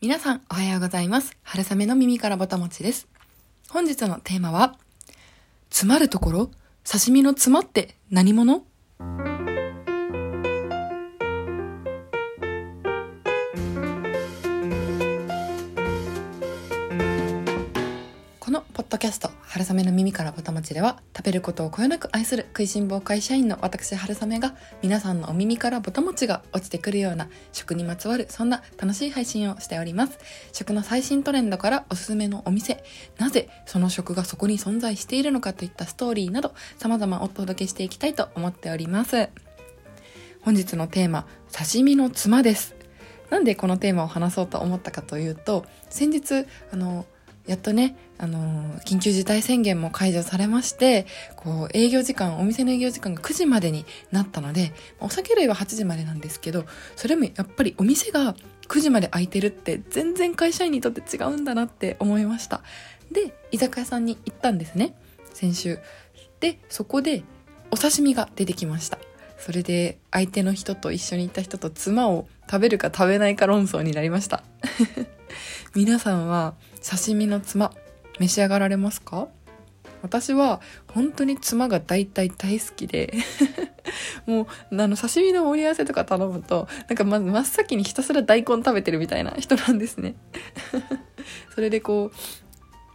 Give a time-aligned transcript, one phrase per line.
[0.00, 1.36] 皆さんおはようございます。
[1.42, 3.08] 春雨の耳からぼたもちです。
[3.68, 4.78] 本日のテーマは、
[5.70, 6.50] 詰まるところ
[6.88, 8.62] 刺身の詰まって何者？
[18.38, 30.18] このポッドキャスト「春雨の耳からぼたもち」では食べることをこよなく愛する食いしん坊会社員の私春雨が皆さんのお耳からぼたもちが落ちてくるような食にまつわるそんな楽しい配信をしております
[30.52, 32.84] 食の最新トレンドからおすすめのお店
[33.16, 39.30] なぜその食がそこに存在しているのかといったストーリーなど様々お届けしていきたいと思っております。
[40.42, 42.74] 本日のテーマ刺身の妻です。
[43.30, 47.04] なんでこのテーマを話そうと思ったかというと先日あの
[47.48, 58.36] やっとね、あのー、緊急事態宣言も解除されまして、こう、営業時間、お店の営業時間が9時までになったので、お酒類は8時までなんですけど、それもやっぱりお店が
[58.68, 62.60] 9時まで開いてるって全然会社員にとって違うんだなって思いました。
[63.10, 64.94] で、居酒屋さんに行ったんですね、
[65.32, 65.78] 先週。
[66.40, 67.22] で、そこで
[67.70, 68.98] お刺身が出てきました。
[69.38, 74.42] それで相手の人と一緒に行った人と妻を食べるか食べないか論争になりました。
[75.74, 77.72] 皆さんは刺身のつま
[78.18, 79.28] 召し上がられますか？
[80.00, 80.60] 私は
[80.92, 83.12] 本当に妻が大体大好きで
[84.26, 90.14] もうあの刺身の盛り合わせとか頼むとなんかまず真っ先にひたすら大根食べてるみたいな人なんですね。
[91.52, 92.16] それでこう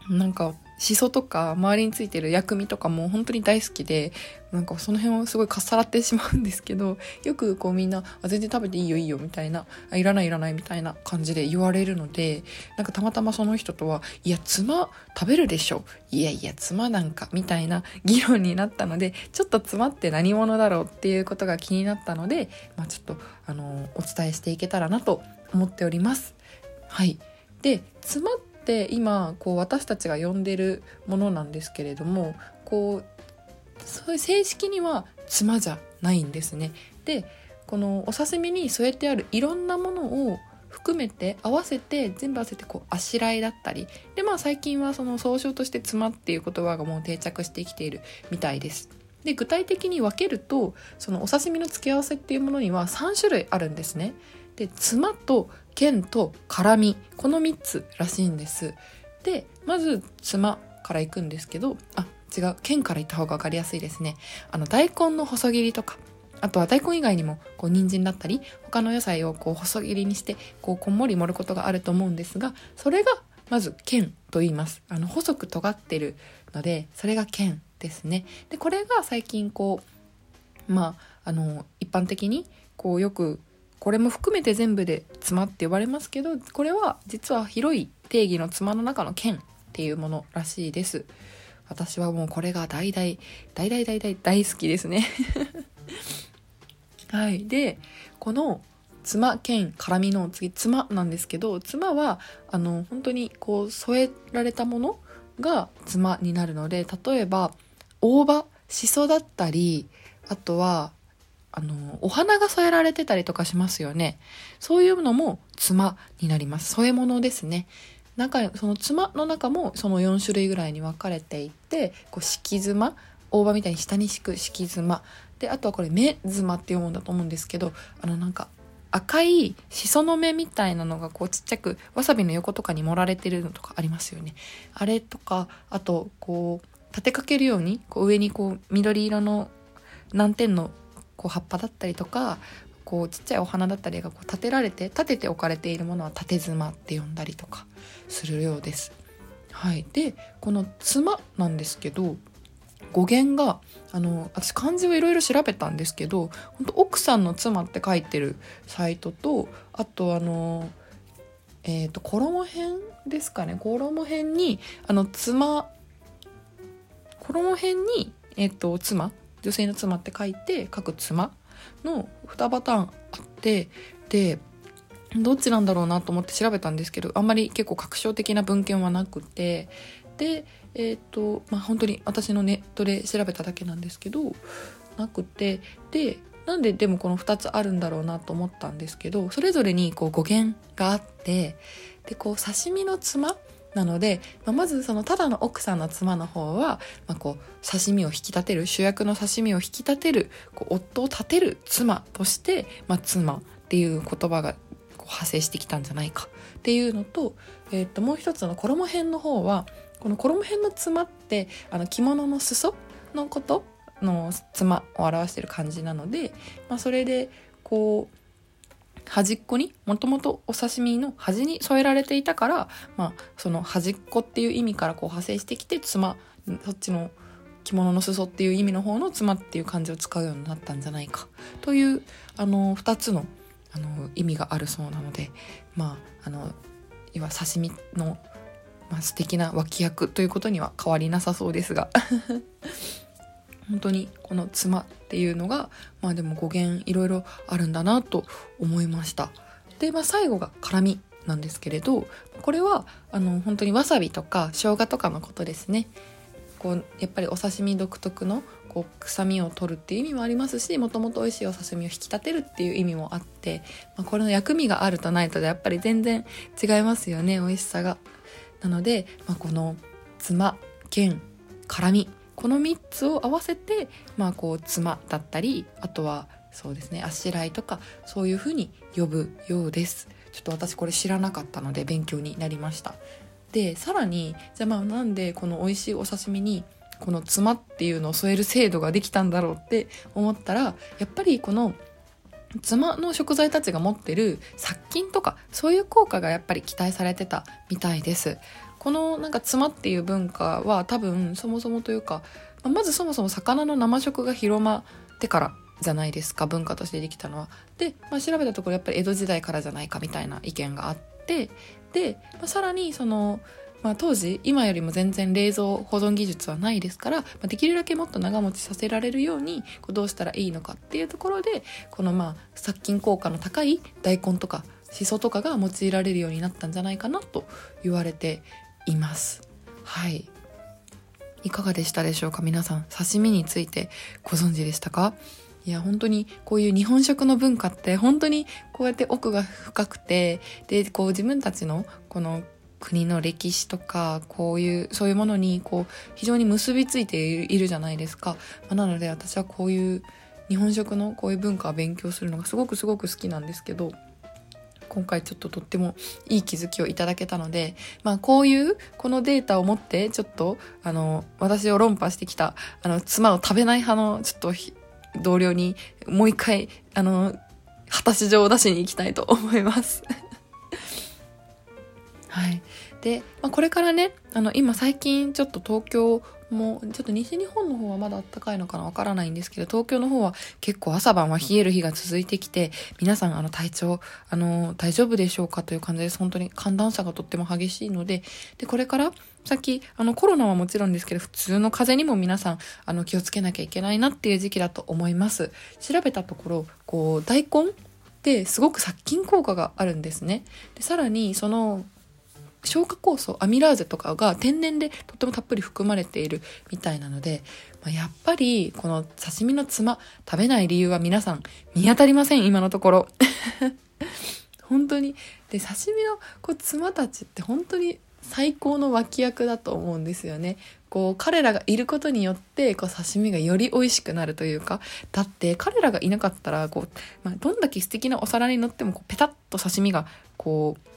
[0.09, 4.11] なんかしそとか周りについてる薬味とかも本当に大好きで
[4.51, 12.43] なんかその辺をすごいかっさらってしまうんですけど よくこうみんなあ全然食べていいよいいよみたいなあいらないいらないみたいな感じで言われるので
[12.77, 26.35] なんかたまたまその人とはいや妻食べるでしょいやいや妻なんかみたいな議論になったのでちょっと妻って何者だろうっていうことが気になったので、まあ、ちょっとあのお伝えしていけたらなと思っております。
[26.89, 27.17] はい
[27.61, 32.33] で妻っって今こう私たちが呼んでるものなんですけれども
[32.63, 33.03] こう
[33.85, 36.71] そういう正式には妻じゃないんですね。
[37.03, 37.25] で
[37.67, 48.89] このお刺身に添えてあるいろんなものを含めて合わせて全部合わせてこうあしらいだったりでまあ最近はその総称として妻っていう言葉がもう定着してきているみたいです。
[49.23, 54.13] で具体的に分けるとそのお刺身の付け合わせっていうものには3種類あるんですね。
[54.55, 58.73] で妻と剣と辛みこの3つらしいんです。
[59.23, 62.05] でまず妻からいくんですけどあ
[62.35, 64.15] 違う剣からいった方が分かりやすいですね。
[64.51, 65.97] あの大根の細切りとか
[66.41, 73.11] あとは大根以外にもこう人参だったり他の野菜をこう細切りにしてこうこんもり盛ることがあると思うんですがそれが
[73.49, 74.81] まず剣と言います。
[74.89, 76.15] あの細く尖ってる
[76.53, 78.25] のでそれが剣ですね。
[78.49, 79.81] でこれが最近こ
[80.67, 83.39] うまああの一般的にこうよく
[83.83, 89.39] これも含めて全部で妻って呼ばれますけどこれは実は広い定義の妻の中の剣っ
[89.73, 91.03] ていうものらしいです。
[91.67, 93.17] 私はもうこれが大々
[93.53, 95.05] 大々大々大好きですね。
[97.11, 97.45] はい。
[97.45, 97.77] で
[98.19, 98.61] この
[99.03, 104.97] 妻剣絡みの次妻なんですけど妻はあの本当にこう添えられたもの
[105.41, 107.51] が妻になるので例えば
[107.99, 109.89] 大葉しそだったり
[110.29, 110.93] あとは
[111.55, 114.17] あの、お花が添えられてたりとかしますよね。
[114.59, 116.73] そういうのも妻になります。
[116.73, 117.67] 添え物ですね。
[118.17, 122.95] 中、その妻の中もその4種類ぐらいに分かれていて、こう、敷き妻、
[123.29, 125.03] 大葉みたいに下に敷く敷き妻。
[125.37, 127.71] で、あとはこれ目妻って読むんだと思うんですけど、
[128.01, 128.47] あのなんか、
[128.89, 134.33] 赤いしその目みたいなのがこうちっちゃくわさびの横とかに盛られてるのとかありますよね。
[134.73, 139.49] あれとか、あとこう立てかけるようにこう上にこう緑色の
[140.13, 140.69] 難点の
[141.23, 142.37] こう葉っぱだったりとか
[142.83, 147.65] こうちっちゃいお花だったりがこう立てられて立てて置かれているものは縦妻って呼んだりとか
[148.09, 148.91] するようです。
[149.51, 152.17] はい、でこの妻なんですけど
[152.91, 153.59] 語源が
[153.91, 158.35] あの私漢字をいろいろ調べたんですけど本当奥さんの妻って書いてる
[158.67, 160.69] サイトとあとあの
[161.63, 165.69] えっ、ー、と衣編ですかね衣編にあの妻
[167.19, 169.11] 衣編にえっ、ー、と妻
[169.43, 171.31] 女性の妻って書いて書く妻
[171.83, 172.89] の2パターンあっ
[173.41, 173.69] て
[174.09, 174.39] で
[175.15, 179.69] どっちなんだろうなと思って調べたんですけどあんまり結構確証的な文献はなくて
[180.17, 180.45] で
[180.75, 184.33] えっ、とまあ本当に私のネットで調べただけなんですけど
[184.97, 185.61] なくて
[185.91, 191.55] でなんででもこの2つあるんだろうなと思ったんですけどそれぞれにこう語源があって
[192.07, 193.35] でこう刺身の妻
[193.73, 204.57] なので、まあ、まずそのただの奥さんの妻の方は、まあ、こう刺身を引き立てる主役の刺身を引き立てるこう夫を立てる妻として、まあ、妻っていう言葉がこ
[204.99, 206.27] う派生してきたんじゃないか。
[206.57, 207.33] っていうのと,、
[207.71, 209.65] えー、ともう一つの衣編の方は
[209.99, 212.75] この衣編の妻ってあの着物の裾
[213.13, 213.63] のこと
[214.01, 216.33] の妻を表してる感じなので、
[216.69, 217.29] まあ、それで
[217.63, 218.17] こう
[219.09, 222.67] 端っこにもともとお刺身の端に添えられていたから、
[222.97, 226.15] まあ、その端っこっていう意味からこう派生してきて妻
[226.65, 227.11] そっちの
[227.63, 231.27] 着物の裾っていう意味の方の妻っていう漢字を使うようになったんじゃないか。
[231.61, 232.01] という
[232.35, 233.25] あの2つの
[233.71, 235.31] あの意味があるそうなので
[235.75, 236.51] まああの
[237.13, 238.17] いわ刺身の、
[238.89, 241.89] まあ、素敵な脇役ということには変わりなさそうですが。
[243.69, 245.69] 本当にこの妻っていうのが
[246.01, 248.25] まあでも語源いろいろあるんだなと
[248.59, 249.31] 思いました
[249.79, 252.07] で、まあ、最後が辛みなんですけれど
[252.41, 255.87] これはあの本当にわさびとか生姜とかのことですね
[256.59, 263.61] こうやっぱりお刺身独特のこう臭みを取るっていう意味もありますしもともと美味しいお刺身を引き立てるっていう意味もあって、
[263.97, 266.25] まあ、これの薬味があるとないとでやっぱり全然
[266.61, 267.97] 違いますよね美味しさが。
[268.61, 269.75] なので、まあ、この
[270.19, 270.55] 妻
[270.89, 271.21] 剣
[271.67, 280.07] 辛みこの3つを合わせてまあこう妻だったりあとはそうですねあしらいとかそういうふうに呼ぶようです。
[280.31, 282.95] ちょっと私これ知らなかったので勉強になりました。
[283.51, 286.63] でさらにじゃあまあなんでこの美味しいお刺身に
[286.99, 291.73] この妻っていうのを添える制度ができたんだろうって思ったらやっぱりこの
[292.61, 298.37] 妻の食材たちが持ってる殺菌とかそういう効果がやっぱり期待されてたみたいです。
[298.83, 302.21] このなんか妻っていう文化は多分そもそもというか
[302.63, 304.83] まずそもそも魚の生食が広ま
[305.15, 307.49] ってからじゃないですか文化としてできたのは。
[307.77, 311.49] で、まあ、調べたところやっぱり江戸時代からじゃないかみたいな意見があって
[311.93, 313.39] で、まあ、さらにその、
[313.81, 327.45] まあ、当時今よりも全然冷蔵保存技術はないですから、まあ、できるだけもっと長持ちさせられるようにこうどうしたらいいのかっていうところでこのまあ殺菌効果の高い大根とかしそとかが用いられるようになったんじゃないかなと
[327.83, 328.43] 言われて
[328.85, 329.47] います。
[329.83, 330.29] はい。
[331.43, 332.41] いかがでしたでしょうか？
[332.41, 333.89] 皆さん刺身について
[334.23, 335.13] ご存知でしたか？
[335.65, 342.43] いや本当にこういう日本食の文化って本当にこうやって奥が深くてでこう自分たちのこの
[342.81, 348.31] 国の歴史とかこういうそういうものにこう非常に結びついているじゃないですか、
[348.63, 350.03] まあ、なので私はこういう
[350.49, 353.93] 日本食のこういう文化を勉強するのがすごくすごく好きなんですけど
[354.93, 355.95] 今回ちょっととっても
[356.29, 364.53] いい気づきをいただけたので、まあこういうこのデータを持ってちょっとあの私を論破してきたあの妻を食べない派のちょっと
[365.21, 365.75] 同僚に
[366.07, 367.35] もう一回あの
[367.89, 370.03] 果たし状を出しに行きたいと思います
[372.29, 372.61] はい。
[373.01, 376.23] で、まあ、これからね、あの、今最近ちょっと東京
[376.53, 382.71] もうちょっと西日本の方はまだ暖かいのかなわからないんですけど、東京の方は結構朝晩は冷える日が続いてきて、
[383.01, 386.17] 皆さんあの体調、あの、大丈夫でしょうかという感じです。
[386.17, 388.23] 本当に寒暖差がとっても激しいので、
[388.57, 389.11] で、これから
[389.45, 395.51] さっき、あの、コロナはもちろんですけど、普通の風邪にも皆さん、あの、気をつけなきゃいけないなっていう時期だと思います。
[395.81, 397.73] 調べたところ、こう、大根っ
[398.21, 400.45] てすごく殺菌効果があるんですね。
[400.75, 401.83] で、さらに、その、
[402.63, 407.43] 消化酵素アミラーゼとかが天然でとってもたっぷり含まれているみたいなので、
[407.83, 411.43] まあ、やっぱりこの刺身のつま食べない理由は皆さん
[411.75, 413.07] 見当たりません今のところ。
[414.63, 415.15] 本当に。
[415.49, 420.57] で刺身のこう妻たちって本当に最高の脇役だと思うんですよね。
[420.89, 424.79] こう彼らがいることによってこう刺身がより美味しくなるというか。
[425.11, 426.89] だって彼らがいなかったらこう、
[427.23, 430.92] まあ、どんだけ素敵なお皿に乗ってもこうペタッと刺身がこう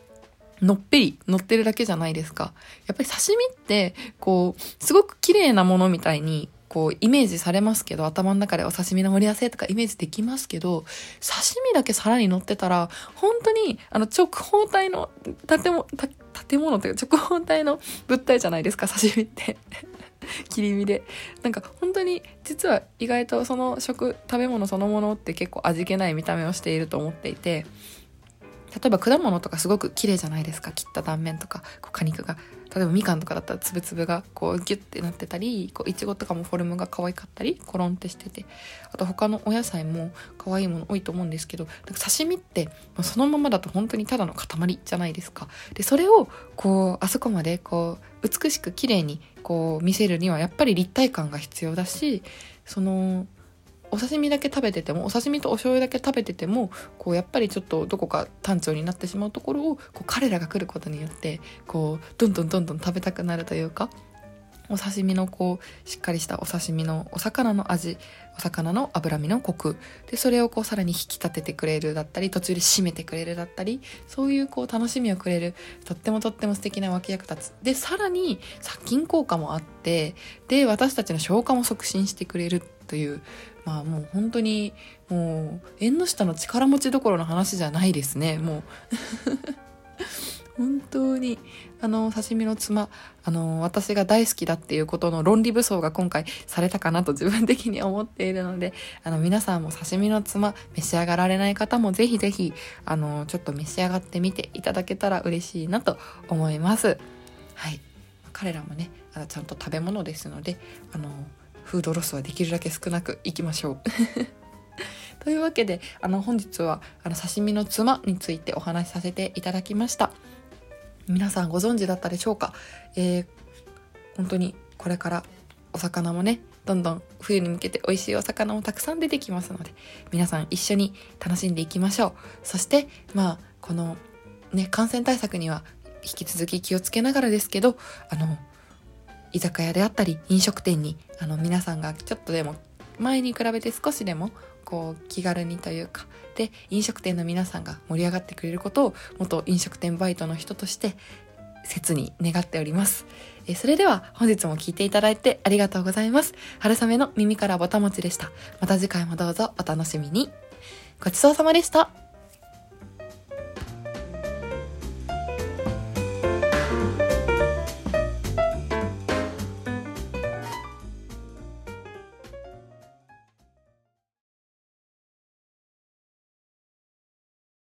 [0.62, 2.52] のっぺり乗ってるだけじゃないですか。
[2.86, 10.84] やっぱり刺身って、こう、すごく綺麗なものみたいに、こう、イメージされますけど、頭の中でお刺身の盛り合わせとかイメージできますけど、
[11.20, 15.10] 刺身だけ皿に乗ってたら、本当に、あの、直方体の
[15.46, 15.86] 建物、
[16.48, 19.56] 建物というか直方体の物体じゃないですか、刺身って。
[20.48, 21.02] 切り身で。
[21.42, 27.66] なんか本当に実は意外とその食、食べ物そのものって結構味気ない見た目をしていると思っていて、
[28.76, 30.70] 例えば果物とかすごく綺麗じゃないですか。
[30.70, 32.36] 切った断面とかこう果肉が。
[32.74, 38.44] 例えばみかんとかだったらつぶつぶがこうギュッてなってたりこういちごとかもフォルムが可愛かったりコロンってしてて。
[38.92, 42.68] あと他のお野菜も可愛いもの多いと思うんですけど刺身って
[43.02, 45.48] そのままだと本当にただの塊じゃないですか。
[45.74, 52.22] でそれをこうあそこまでこう美しく綺麗にこう見せるにはやっぱり立体感が必要だし
[52.64, 53.26] その
[53.90, 63.88] お刺身だけ食べててもお刺身とお醤油だけ食べててもこうやっぱりちょっとどこか単調になってしまうところをこう彼らが来ることによってこうどんどんどんどん食べたくなるというか
[64.68, 67.98] お刺身のこうしっかりしたお刺身のお魚の味
[68.36, 69.76] お魚の脂身のコク
[70.10, 80.14] でそれをこうさらに引き立ててくれるだったり途中で締めてくれるだったりそういうこう楽しみをくれるとってもとっても素敵な脇役立つでさらに殺菌効果もあって
[80.48, 83.20] で私たちの消化も促進してくれるという
[83.64, 84.72] まあもう本当に
[85.08, 88.38] もう縁の下の力持ちどころの話じゃないですね。
[88.38, 88.62] もう
[90.56, 91.38] 本当に
[91.82, 92.88] あの刺身の妻
[93.24, 98.72] あの私が大好きだっていうことの論理武装が今回されたかなと自分的に思っているので
[99.04, 102.54] あの皆さんも刺身の妻召し上がられない方もぜひぜひ
[102.86, 106.96] あのちょっと召し上がってみていただけたら嬉しいなと思います。
[107.54, 107.80] はい。
[108.32, 108.90] 彼らもね
[109.28, 110.58] ちゃんと食べ物ですので
[110.92, 111.08] あの
[111.66, 113.80] フードロスはできるだけ少なくいきましょう。
[115.18, 120.12] というわけであの本日はあの刺身の妻についてお話しさせていただきました。
[121.08, 122.52] 皆さんご存知だったでしょうか、
[122.94, 123.26] えー、
[124.16, 125.24] 本当にこれから
[125.72, 129.72] お魚もねどんどん冬に向けて美味しいお魚もたくさん出てきますので
[130.12, 132.12] 皆さん一緒に楽しんでいきましょう。
[132.44, 133.96] そしてまあこの
[134.52, 135.64] ね感染対策には
[136.04, 137.76] 引き続き気をつけながらですけど
[138.08, 138.38] あの
[139.32, 142.56] 居酒屋であったり飲食店にあの皆さんがちょっとでも
[142.98, 144.30] 前に比べて少しでも
[144.64, 150.96] こう気軽にというかで飲食店の皆さんが盛り上がってくれることを元飲食店バイトの人として
[151.64, 153.06] 切に願っております。
[153.48, 156.34] えそれでは本日も聴いていただいてありがとうございます。
[156.58, 158.30] 春雨の耳からぼたもちでした。
[158.60, 160.30] また次回もどうぞお楽しみに。
[161.02, 162.05] ごちそうさまでした。